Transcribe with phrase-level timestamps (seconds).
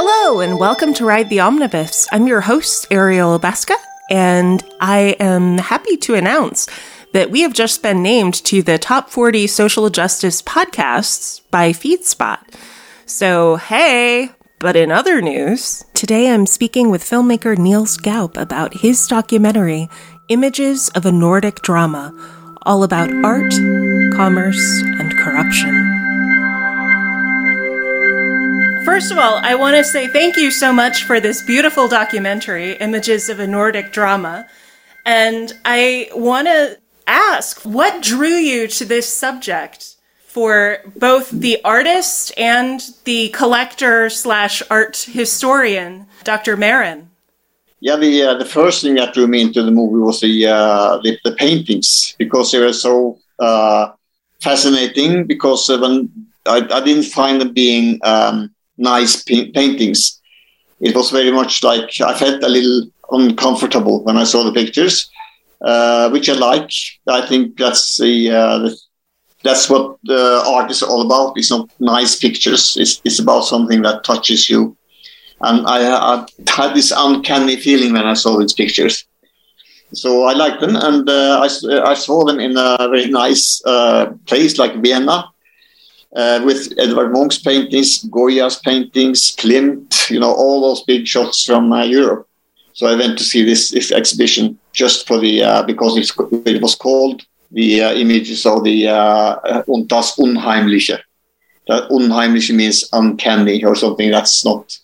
[0.00, 2.06] Hello, and welcome to Ride the Omnibus.
[2.12, 3.74] I'm your host, Ariel Obaska,
[4.08, 6.68] and I am happy to announce
[7.12, 12.38] that we have just been named to the top 40 social justice podcasts by FeedSpot.
[13.06, 14.30] So, hey,
[14.60, 19.88] but in other news, today I'm speaking with filmmaker Nils Gaup about his documentary,
[20.28, 22.14] Images of a Nordic Drama,
[22.62, 23.50] all about art,
[24.14, 25.87] commerce, and corruption.
[28.88, 32.72] First of all, I want to say thank you so much for this beautiful documentary,
[32.72, 34.46] Images of a Nordic Drama.
[35.04, 39.94] And I want to ask what drew you to this subject
[40.26, 46.56] for both the artist and the collector slash art historian, Dr.
[46.56, 47.08] Mehren?
[47.80, 50.96] Yeah, the uh, the first thing that drew me into the movie was the uh,
[51.04, 53.92] the, the, paintings because they were so uh,
[54.40, 55.26] fascinating.
[55.26, 56.10] Because when
[56.46, 60.20] I, I, didn't find them being um, nice paintings.
[60.80, 65.10] It was very much like I felt a little uncomfortable when I saw the pictures,
[65.60, 66.70] uh, which I like.
[67.06, 68.78] I think that's the, uh, the
[69.42, 71.36] that's what art is all about.
[71.36, 72.76] It's not nice pictures.
[72.76, 74.76] It's, it's about something that touches you.
[75.40, 79.04] And I, I had this uncanny feeling when I saw these pictures.
[79.94, 84.12] So I liked them, and uh, I, I saw them in a very nice uh,
[84.26, 85.30] place like Vienna,
[86.14, 91.72] uh, with Edvard Munch's paintings, Goya's paintings, Klimt, you know, all those big shots from
[91.72, 92.26] uh, Europe.
[92.72, 95.96] So I went to see this, exhibition just for the uh, because
[96.46, 100.98] it was called the uh, images of the uh, das Unheimliche.
[101.66, 104.78] That Unheimliche means uncanny or something that's not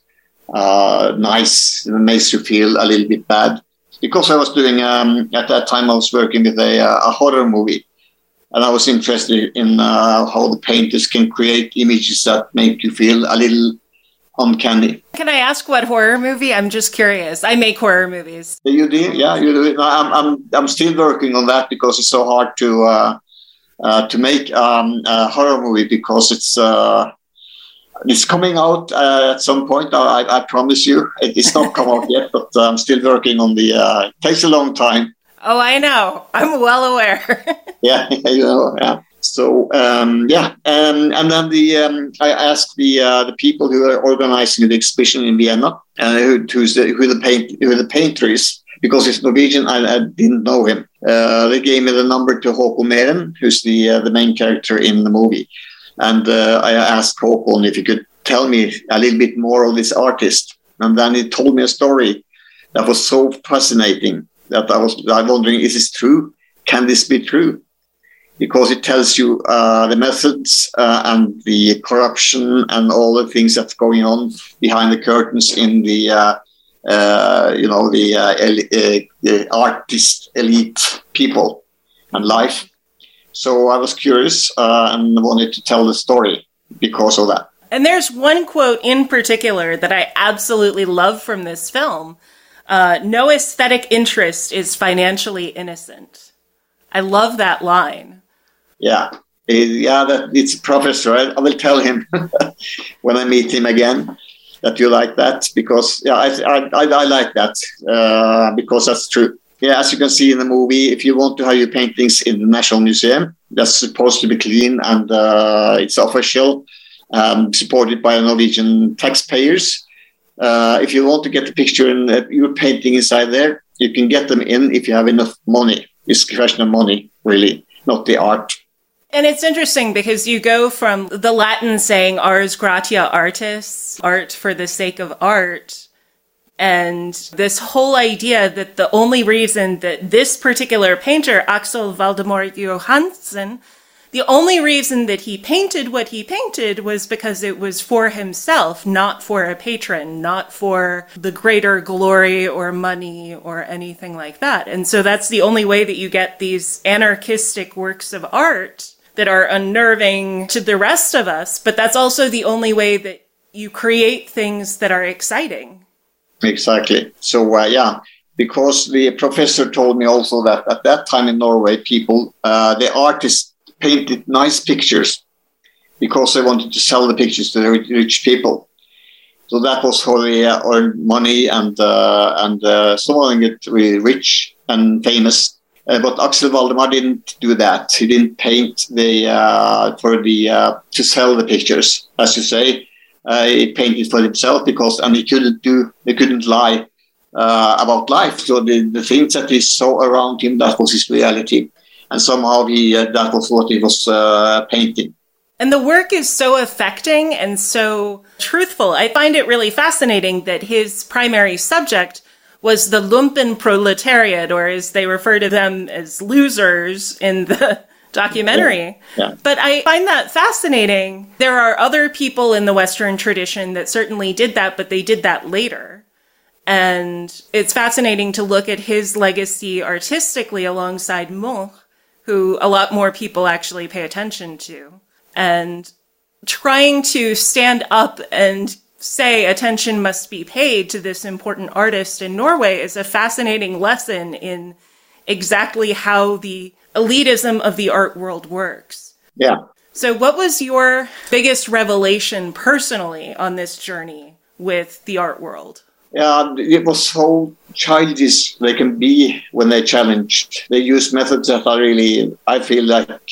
[0.52, 1.86] uh, nice.
[1.86, 3.60] It makes you feel a little bit bad.
[4.00, 7.48] Because I was doing um, at that time, I was working with a, a horror
[7.48, 7.86] movie
[8.54, 12.92] and I was interested in uh, how the painters can create images that make you
[12.92, 13.74] feel a little
[14.38, 15.02] uncanny.
[15.14, 16.54] Can I ask what horror movie?
[16.54, 17.42] I'm just curious.
[17.42, 18.60] I make horror movies.
[18.64, 19.80] You do, yeah, you do.
[19.80, 23.18] I'm, I'm, I'm still working on that because it's so hard to uh,
[23.82, 27.10] uh, to make um, a horror movie because it's uh,
[28.06, 29.92] it's coming out uh, at some point.
[29.92, 33.74] I, I promise you, it's not come out yet, but I'm still working on the.
[33.74, 35.13] Uh, it takes a long time.
[35.46, 36.24] Oh, I know.
[36.32, 37.22] I'm well aware.
[37.82, 39.02] yeah, you know, yeah.
[39.20, 43.90] So um, yeah, um, and then the um, I asked the uh, the people who
[43.90, 47.86] are organizing the exhibition in Vienna, uh, who, who's the, who the paint who the
[47.86, 49.66] painter is, because he's Norwegian.
[49.66, 50.86] I, I didn't know him.
[51.06, 54.76] Uh, they gave me the number to Håkon Mehren, who's the uh, the main character
[54.78, 55.48] in the movie,
[55.98, 59.74] and uh, I asked Håkon if he could tell me a little bit more of
[59.74, 62.24] this artist, and then he told me a story
[62.74, 66.34] that was so fascinating that I was I'm wondering, is this true?
[66.64, 67.60] Can this be true?
[68.38, 73.54] Because it tells you uh, the methods uh, and the corruption and all the things
[73.54, 76.34] that's going on behind the curtains in the uh,
[76.88, 81.64] uh you know the, uh, uh, the artist elite people
[82.12, 82.68] and life.
[83.32, 86.46] So I was curious and wanted to tell the story
[86.78, 87.48] because of that.
[87.70, 92.16] And there's one quote in particular that I absolutely love from this film
[92.68, 96.32] uh, no aesthetic interest is financially innocent.
[96.92, 98.22] I love that line.
[98.78, 99.10] Yeah,
[99.46, 101.14] yeah, that it's professor.
[101.14, 102.06] I, I will tell him
[103.02, 104.16] when I meet him again
[104.62, 107.54] that you like that because yeah, I I, I, I like that
[107.88, 109.38] uh, because that's true.
[109.60, 112.22] Yeah, as you can see in the movie, if you want to have your paintings
[112.22, 116.64] in the National Museum, that's supposed to be clean and uh, it's official,
[117.12, 119.86] um, supported by Norwegian taxpayers.
[120.38, 123.92] Uh, if you want to get the picture and uh, your painting inside there, you
[123.92, 125.86] can get them in if you have enough money.
[126.06, 128.54] It's a question of money, really, not the art.
[129.10, 134.54] And it's interesting because you go from the Latin saying ars gratia artis, art for
[134.54, 135.86] the sake of art,
[136.58, 143.60] and this whole idea that the only reason that this particular painter, Axel Waldemar Johansen,
[144.14, 148.86] the only reason that he painted what he painted was because it was for himself,
[148.86, 154.68] not for a patron, not for the greater glory or money or anything like that.
[154.68, 159.26] And so that's the only way that you get these anarchistic works of art that
[159.26, 163.68] are unnerving to the rest of us, but that's also the only way that you
[163.68, 165.84] create things that are exciting.
[166.40, 167.12] Exactly.
[167.18, 167.98] So, uh, yeah,
[168.36, 172.94] because the professor told me also that at that time in Norway, people, uh, the
[172.94, 175.24] artists painted nice pictures
[176.00, 178.68] because they wanted to sell the pictures to the rich people.
[179.48, 183.40] So that was how they uh, earned money and uh, and uh, some of them
[183.40, 185.58] get really rich and famous.
[185.86, 187.92] Uh, but Axel Waldemar didn't do that.
[187.92, 192.88] He didn't paint the uh, for the uh, to sell the pictures, as you say,
[193.26, 196.86] uh, he painted for himself because and he couldn't do he couldn't lie
[197.34, 198.40] about life.
[198.40, 201.70] So the, the things that he saw around him that was his reality,
[202.14, 205.14] and somehow he uh, that was what he was uh, painting.
[205.58, 208.92] And the work is so affecting and so truthful.
[208.92, 212.22] I find it really fascinating that his primary subject
[212.62, 219.00] was the lumpen proletariat, or as they refer to them as losers in the documentary.
[219.16, 219.28] Yeah.
[219.30, 219.34] Yeah.
[219.42, 221.32] But I find that fascinating.
[221.38, 225.22] There are other people in the Western tradition that certainly did that, but they did
[225.24, 226.04] that later.
[226.66, 231.72] And it's fascinating to look at his legacy artistically alongside Munch,
[232.24, 235.00] who a lot more people actually pay attention to
[235.36, 235.92] and
[236.46, 242.36] trying to stand up and say attention must be paid to this important artist in
[242.36, 244.74] Norway is a fascinating lesson in
[245.26, 249.14] exactly how the elitism of the art world works.
[249.36, 249.56] Yeah.
[249.92, 255.82] So, what was your biggest revelation personally on this journey with the art world?
[256.14, 260.62] Yeah, it was how childish they can be when they're challenged.
[260.70, 263.30] They use methods that are really, I feel like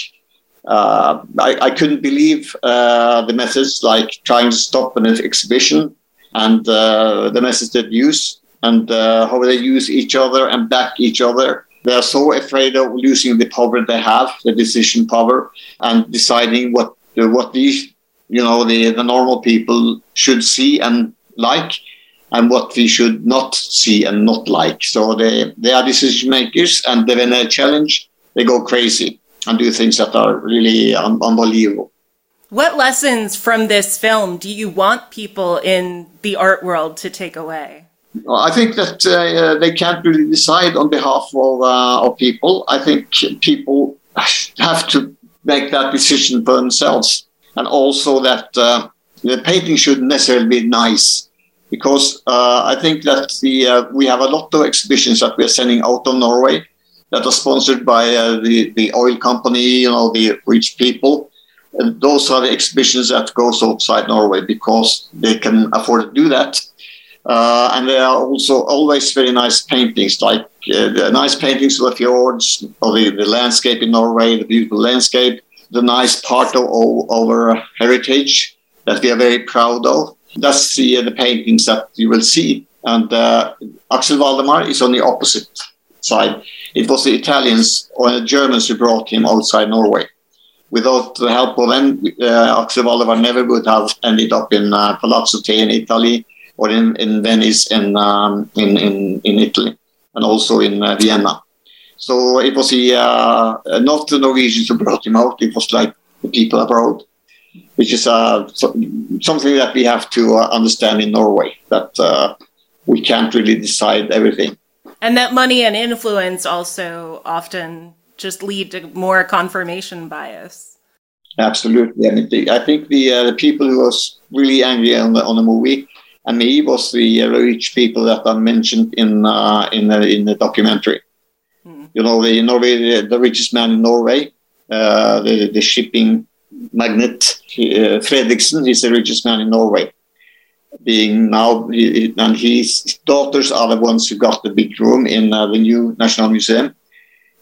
[0.64, 5.94] uh, I, I, couldn't believe uh, the methods like trying to stop an exhibition
[6.34, 10.98] and uh, the methods they use and uh, how they use each other and back
[10.98, 11.66] each other.
[11.84, 16.72] They are so afraid of losing the power they have, the decision power, and deciding
[16.72, 17.92] what what these
[18.28, 21.72] you know the, the normal people should see and like
[22.32, 24.82] and what we should not see and not like.
[24.82, 29.70] So they, they are decision makers and when they challenge, they go crazy and do
[29.70, 31.92] things that are really un- unbelievable.
[32.48, 37.36] What lessons from this film do you want people in the art world to take
[37.36, 37.86] away?
[38.28, 42.64] I think that uh, they can't really decide on behalf of, uh, of people.
[42.68, 43.96] I think people
[44.58, 47.26] have to make that decision for themselves.
[47.56, 48.88] And also that uh,
[49.22, 51.28] the painting shouldn't necessarily be nice.
[51.72, 55.48] Because uh, I think that the, uh, we have a lot of exhibitions that we're
[55.48, 56.56] sending out of Norway
[57.12, 61.30] that are sponsored by uh, the, the oil company, you know, the rich people.
[61.78, 66.28] And those are the exhibitions that goes outside Norway because they can afford to do
[66.28, 66.60] that.
[67.24, 70.42] Uh, and there are also always very nice paintings, like
[70.74, 74.78] uh, the nice paintings of the fjords, or the, the landscape in Norway, the beautiful
[74.78, 75.40] landscape,
[75.70, 80.16] the nice part of, of our heritage that we are very proud of.
[80.36, 82.66] That's the, uh, the paintings that you will see.
[82.84, 83.54] And uh,
[83.90, 85.48] Axel Waldemar is on the opposite
[86.00, 86.42] side.
[86.74, 90.06] It was the Italians or the Germans who brought him outside Norway.
[90.70, 94.96] Without the help of them, uh, Axel Waldemar never would have ended up in uh,
[94.96, 96.26] Palazzo Te in Italy
[96.56, 99.76] or in, in Venice in, um, in, in, in Italy
[100.14, 101.40] and also in uh, Vienna.
[101.96, 105.94] So it was the, uh, not the Norwegians who brought him out, it was like
[106.22, 107.02] the people abroad,
[107.76, 108.72] which is uh, so,
[109.20, 112.34] something that we have to uh, understand in Norway, that uh,
[112.86, 114.56] we can't really decide everything.
[115.00, 120.78] And that money and influence also often just lead to more confirmation bias.
[121.38, 122.26] Absolutely.
[122.26, 125.42] The, I think the, uh, the people who was really angry on the, on the
[125.42, 125.88] movie
[126.26, 130.24] and me was the uh, rich people that are mentioned in uh, in the, in
[130.24, 131.00] the documentary.
[131.64, 131.86] Hmm.
[131.94, 134.32] You know, the Norway, the, the, richest man in Norway,
[134.70, 136.26] uh, the, the shipping
[136.72, 139.92] magnate uh, Fredriksen, he's the richest man in Norway
[140.84, 145.46] being now, and his daughters are the ones who got the big room in uh,
[145.46, 146.74] the new National Museum,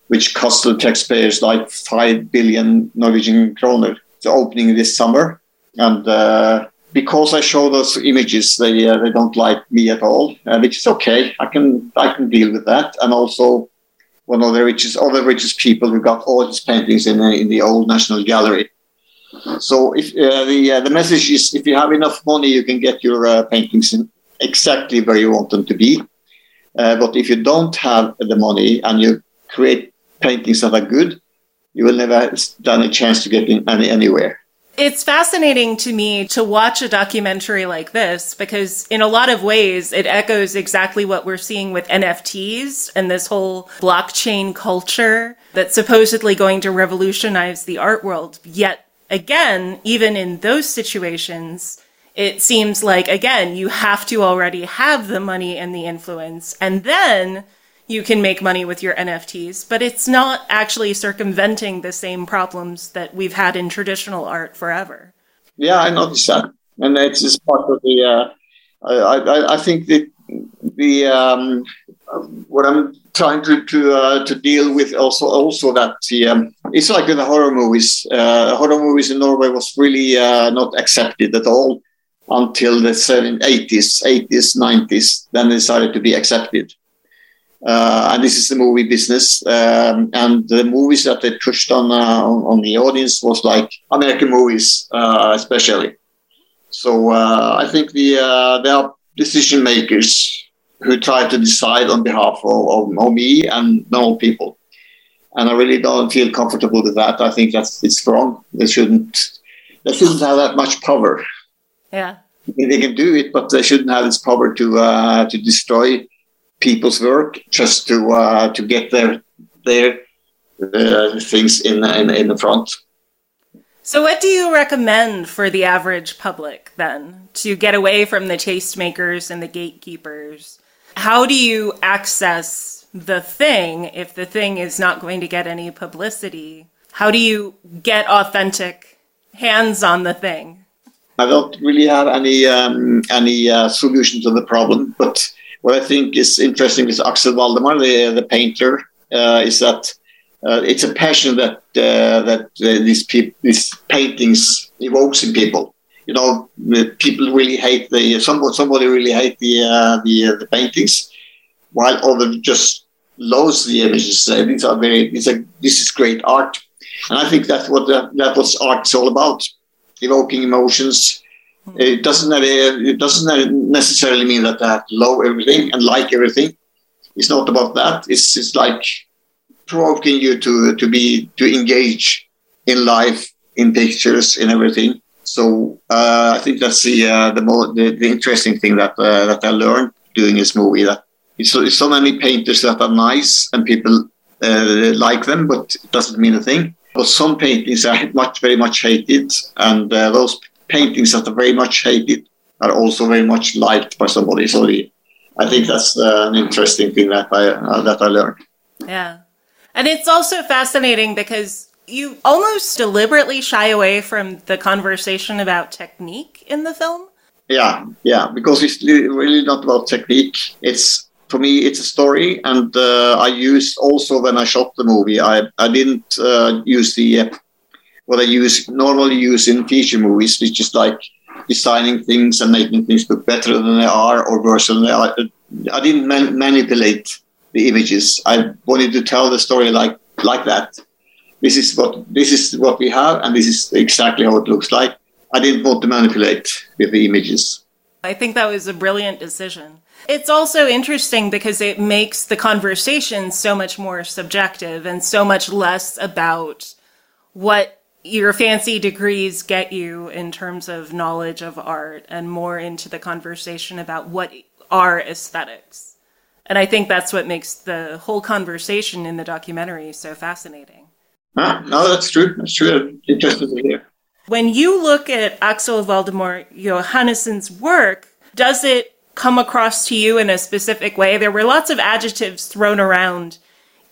[0.09, 3.97] which cost the taxpayers like 5 billion Norwegian kroner.
[4.17, 5.41] It's opening this summer.
[5.77, 10.37] And uh, because I show those images, they, uh, they don't like me at all,
[10.47, 11.35] uh, which is okay.
[11.39, 12.97] I can, I can deal with that.
[13.01, 13.69] And also,
[14.27, 17.63] one of the richest, other richest people who got all his paintings in, in the
[17.63, 18.71] old National Gallery
[19.61, 22.81] so if uh, the uh, the message is, if you have enough money, you can
[22.81, 26.03] get your uh, paintings in exactly where you want them to be.
[26.75, 31.21] But if you don't have the money and you create paintings that are good,
[31.75, 34.41] you will never stand a chance to get in any, anywhere.
[34.77, 39.43] It's fascinating to me to watch a documentary like this because, in a lot of
[39.43, 45.75] ways, it echoes exactly what we're seeing with NFTs and this whole blockchain culture that's
[45.75, 48.39] supposedly going to revolutionize the art world.
[48.43, 51.83] Yet again, even in those situations,
[52.15, 56.85] it seems like, again, you have to already have the money and the influence, and
[56.85, 57.45] then
[57.87, 62.91] you can make money with your NFTs, but it's not actually circumventing the same problems
[62.93, 65.13] that we've had in traditional art forever.
[65.57, 66.53] Yeah, I noticed that.
[66.79, 70.09] And it's just part of the, uh, I, I, I think that
[70.77, 71.65] the, um,
[72.49, 75.97] what I'm trying to to, uh, to deal with also also that
[76.29, 78.07] um, it's like in the horror movies.
[78.11, 81.83] Uh, horror movies in Norway was really uh, not accepted at all.
[82.43, 85.27] until the 80s, 80s, 90s.
[85.33, 86.73] Then they started to be accepted.
[87.67, 89.45] Uh, and this is the movie business.
[89.47, 93.69] Um, and the movies that they pushed on, uh, on, on the audience was like
[93.91, 95.97] American movies, uh, especially.
[96.71, 98.09] So I think the
[98.63, 100.11] there are decision makers
[100.81, 104.59] who try to decide on behalf of, of, of me and normal people.
[105.37, 107.21] And I really don't feel comfortable with that.
[107.21, 108.45] I think that's it's wrong.
[108.53, 109.39] They shouldn't
[109.85, 111.25] they shouldn't have that much power.
[111.93, 112.17] Yeah.
[112.57, 116.07] They can do it, but they shouldn't have this power to uh, to destroy
[116.59, 119.23] people's work just to uh, to get their
[119.65, 120.01] their
[120.75, 122.75] uh, things in, in in the front.
[123.83, 128.37] So, what do you recommend for the average public then to get away from the
[128.37, 130.59] tastemakers and the gatekeepers?
[131.01, 135.71] How do you access the thing if the thing is not going to get any
[135.71, 136.67] publicity?
[136.93, 138.99] How do you get authentic
[139.33, 140.67] hands on the thing?
[141.19, 145.17] I don't really have any um, any uh, solution to the problem, but
[145.63, 149.83] what I think is interesting with Axel Waldemar, the the painter, uh, is that
[150.47, 151.57] uh, it's a passion that
[151.89, 155.75] uh, that uh, these pe- these paintings evokes in people.
[156.11, 156.51] You know,
[156.99, 161.09] people really hate the somebody, somebody really hate the uh, the uh, the paintings,
[161.73, 162.87] while others just
[163.17, 164.25] loves the images.
[164.25, 166.59] these are very these are this is great art,
[167.11, 169.49] and I think that's what the, that what art is all about,
[170.01, 171.23] evoking emotions.
[171.65, 171.81] Hmm.
[171.81, 176.57] It doesn't it doesn't necessarily mean that I love everything and like everything.
[177.15, 178.07] It's not about that.
[178.09, 178.83] It's it's like
[179.67, 182.29] provoking you to to be to engage
[182.67, 185.01] in life, in pictures, in everything.
[185.35, 189.27] So uh, I think that's the uh, the, more, the, the interesting thing that uh,
[189.27, 190.83] that I learned doing this movie.
[190.83, 191.05] That
[191.39, 194.09] it's so, many painters that are nice and people
[194.43, 196.75] uh, like them, but it doesn't mean a thing.
[196.95, 201.53] But some paintings are much very much hated, and uh, those paintings that are very
[201.53, 202.29] much hated
[202.61, 204.49] are also very much liked by somebody.
[204.49, 204.91] So the,
[205.39, 208.43] I think that's uh, an interesting thing that I that I learned.
[208.85, 209.19] Yeah.
[209.75, 216.45] And it's also fascinating because you almost deliberately shy away from the conversation about technique
[216.47, 217.09] in the film.
[217.49, 220.37] Yeah, yeah, because it's really not about technique.
[220.63, 224.85] It's for me, it's a story, and uh, I used also when I shot the
[224.85, 225.21] movie.
[225.21, 227.31] I I didn't uh, use the uh,
[228.07, 230.99] what I use normally use in feature movies, which is like
[231.49, 235.15] designing things and making things look better than they are or worse than they are.
[235.73, 237.19] I didn't man- manipulate
[237.53, 238.21] the images.
[238.27, 240.79] I wanted to tell the story like like that.
[241.41, 244.71] This is what this is what we have, and this is exactly how it looks
[244.71, 244.97] like.
[245.33, 247.65] I didn't want to manipulate with the images.
[248.03, 249.81] I think that was a brilliant decision.
[250.09, 255.51] It's also interesting because it makes the conversation so much more subjective and so much
[255.51, 256.75] less about
[257.33, 262.89] what your fancy degrees get you in terms of knowledge of art and more into
[262.89, 264.33] the conversation about what
[264.71, 265.97] are aesthetics.
[266.47, 270.90] And I think that's what makes the whole conversation in the documentary so fascinating.
[271.37, 272.35] No, that's true.
[272.37, 272.99] That's true.
[273.09, 273.87] Interesting to hear.
[274.27, 280.31] When you look at Axel Waldemar Johannessen's work, does it come across to you in
[280.31, 281.19] a specific way?
[281.19, 283.39] There were lots of adjectives thrown around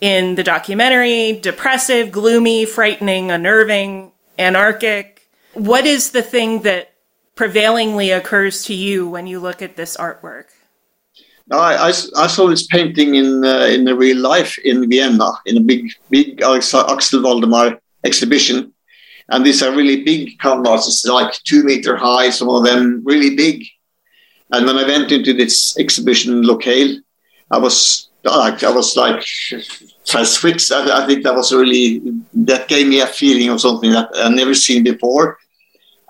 [0.00, 5.28] in the documentary depressive, gloomy, frightening, unnerving, anarchic.
[5.54, 6.92] What is the thing that
[7.34, 10.44] prevailingly occurs to you when you look at this artwork?
[11.50, 15.60] I, I, I, saw this painting in uh, in real life in Vienna in a
[15.60, 18.72] big big Axel Waldemar exhibition,
[19.30, 23.64] and these are really big canvases, like two meter high, some of them really big.
[24.52, 26.98] And when I went into this exhibition locale,
[27.50, 29.24] I was like I was like
[30.04, 30.70] transfixed.
[30.72, 32.02] I, I think that was really
[32.34, 35.38] that gave me a feeling of something that I never seen before.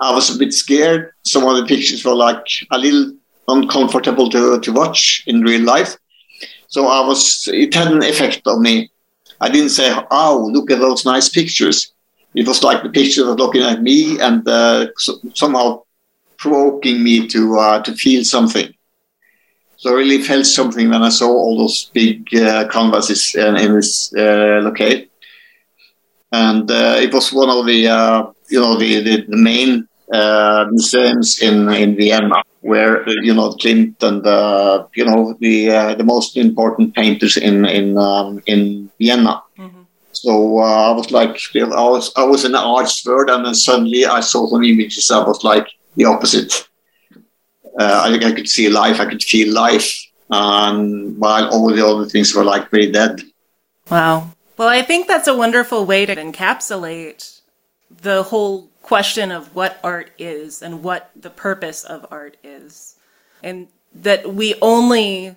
[0.00, 1.12] I was a bit scared.
[1.25, 3.12] Some of the pictures were like a little
[3.49, 5.97] uncomfortable to, to watch in real life.
[6.69, 8.90] So I was, it had an effect on me.
[9.40, 11.93] I didn't say, oh, look at those nice pictures.
[12.35, 15.83] It was like the pictures were looking at me and uh, so, somehow
[16.37, 18.73] provoking me to uh, to feel something.
[19.76, 23.75] So I really felt something when I saw all those big uh, canvases in, in
[23.76, 25.05] this uh, locale.
[26.33, 30.67] And uh, it was one of the, uh, you know, the, the, the main uh,
[30.69, 36.05] museums in, in Vienna where you know Klimt and uh, you know the uh, the
[36.05, 39.43] most important painters in in um, in Vienna.
[39.59, 39.83] Mm-hmm.
[40.12, 43.55] So uh, I was like, I was I was in the arts world, and then
[43.55, 45.11] suddenly I saw some images.
[45.11, 46.69] I was like the opposite.
[47.79, 49.00] Uh, I think I could see life.
[49.00, 49.95] I could feel life,
[50.31, 53.23] and while all the other things were like very dead.
[53.91, 54.31] Wow.
[54.57, 57.41] Well, I think that's a wonderful way to encapsulate
[58.03, 62.97] the whole question of what art is and what the purpose of art is.
[63.42, 65.37] And that we only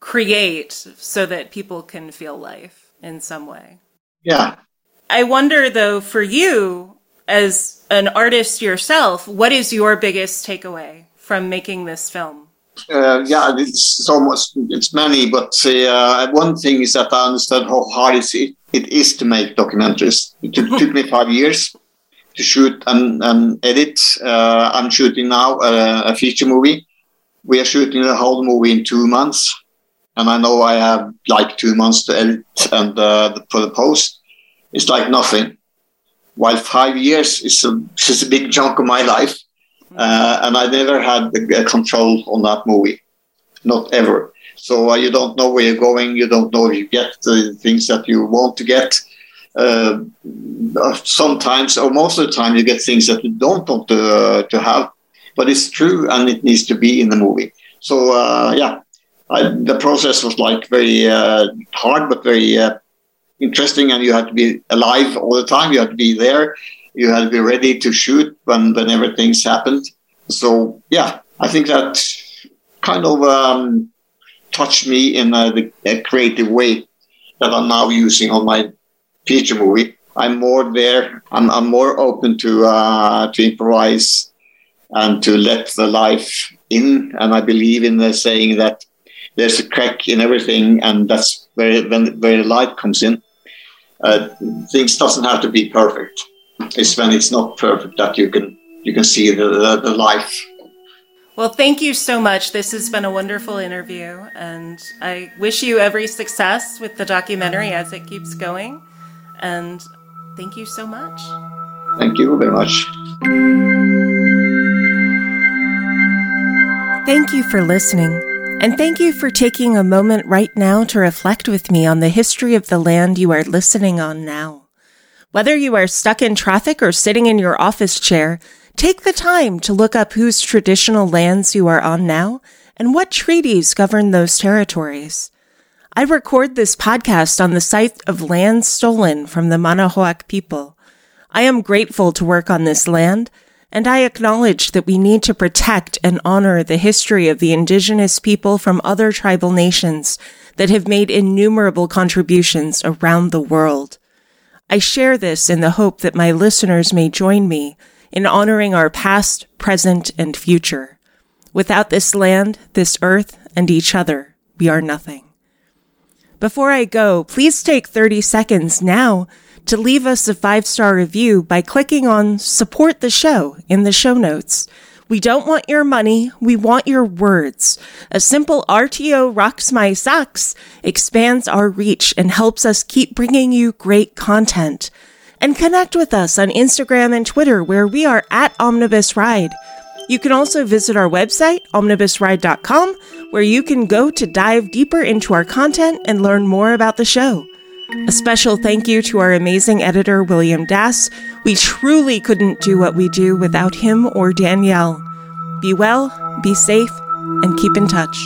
[0.00, 3.76] create so that people can feel life in some way.
[4.22, 4.56] Yeah.
[5.10, 6.96] I wonder though, for you
[7.28, 12.48] as an artist yourself, what is your biggest takeaway from making this film?
[12.90, 17.84] Uh, yeah, it's almost it's many, but uh, one thing is that I understand how
[17.84, 20.34] hard it, it is to make documentaries.
[20.42, 21.74] It took me five years
[22.36, 23.98] to shoot and, and edit.
[24.22, 26.86] Uh, I'm shooting now a, a, feature movie.
[27.44, 29.54] We are shooting the whole movie in two months,
[30.16, 34.20] and I know I have like two months to edit and uh, for the post.
[34.72, 35.56] It's like nothing.
[36.34, 39.38] While five years is a, is a big chunk of my life
[39.94, 43.00] uh, and I never had the control on that movie,
[43.64, 44.32] not ever.
[44.56, 46.16] So uh, you don't know where you're going.
[46.16, 48.94] You don't know if you get the things that you want to get.
[49.56, 50.00] Uh,
[51.04, 54.42] sometimes, or most of the time, you get things that you don't want to uh,
[54.44, 54.90] to have.
[55.36, 57.52] But it's true, and it needs to be in the movie.
[57.80, 58.80] So uh, yeah,
[59.30, 62.58] I, the process was like very uh, hard, but very
[63.40, 65.72] interesting, and you had to be alive all the time.
[65.72, 66.56] You had to be there
[66.96, 69.84] you had to be ready to shoot when whenever things happened.
[70.28, 72.02] So yeah, I think that
[72.80, 73.90] kind of um,
[74.50, 76.88] touched me in a, a, creative way
[77.40, 78.72] that I'm now using on my
[79.26, 79.96] feature movie.
[80.16, 81.22] I'm more there.
[81.30, 84.32] I'm, I'm more open to uh, to improvise
[84.90, 87.14] and to let the life in.
[87.18, 88.84] And I believe in the saying that
[89.34, 93.22] there's a crack in everything, and that's where when where the light comes in.
[94.00, 94.28] Uh,
[94.72, 96.22] things doesn't have to be perfect
[96.60, 100.46] it's when it's not perfect that you can you can see the, the, the life.
[101.34, 102.52] Well, thank you so much.
[102.52, 107.70] This has been a wonderful interview, and I wish you every success with the documentary
[107.70, 108.80] as it keeps going.
[109.40, 109.82] And
[110.36, 111.20] thank you so much.
[111.98, 112.86] Thank you very much.
[117.06, 118.20] Thank you for listening.
[118.60, 122.08] And thank you for taking a moment right now to reflect with me on the
[122.08, 124.62] history of the land you are listening on now.
[125.30, 128.40] Whether you are stuck in traffic or sitting in your office chair,
[128.74, 132.40] take the time to look up whose traditional lands you are on now
[132.76, 135.30] and what treaties govern those territories.
[135.98, 140.76] I record this podcast on the site of land stolen from the Manahoac people.
[141.30, 143.30] I am grateful to work on this land,
[143.72, 148.18] and I acknowledge that we need to protect and honor the history of the indigenous
[148.18, 150.18] people from other tribal nations
[150.56, 153.96] that have made innumerable contributions around the world.
[154.68, 157.78] I share this in the hope that my listeners may join me
[158.12, 160.98] in honoring our past, present, and future.
[161.54, 165.22] Without this land, this earth, and each other, we are nothing.
[166.38, 169.26] Before I go, please take 30 seconds now
[169.64, 173.92] to leave us a five star review by clicking on support the show in the
[173.92, 174.68] show notes.
[175.08, 176.32] We don't want your money.
[176.38, 177.78] We want your words.
[178.10, 183.72] A simple RTO rocks my socks expands our reach and helps us keep bringing you
[183.72, 184.90] great content.
[185.40, 189.52] And connect with us on Instagram and Twitter where we are at Omnibus Ride.
[190.08, 192.96] You can also visit our website, omnibusride.com,
[193.30, 197.04] where you can go to dive deeper into our content and learn more about the
[197.04, 197.46] show.
[198.08, 201.10] A special thank you to our amazing editor, William Dass.
[201.44, 205.02] We truly couldn't do what we do without him or Danielle.
[205.60, 206.10] Be well,
[206.42, 206.90] be safe,
[207.42, 208.16] and keep in touch.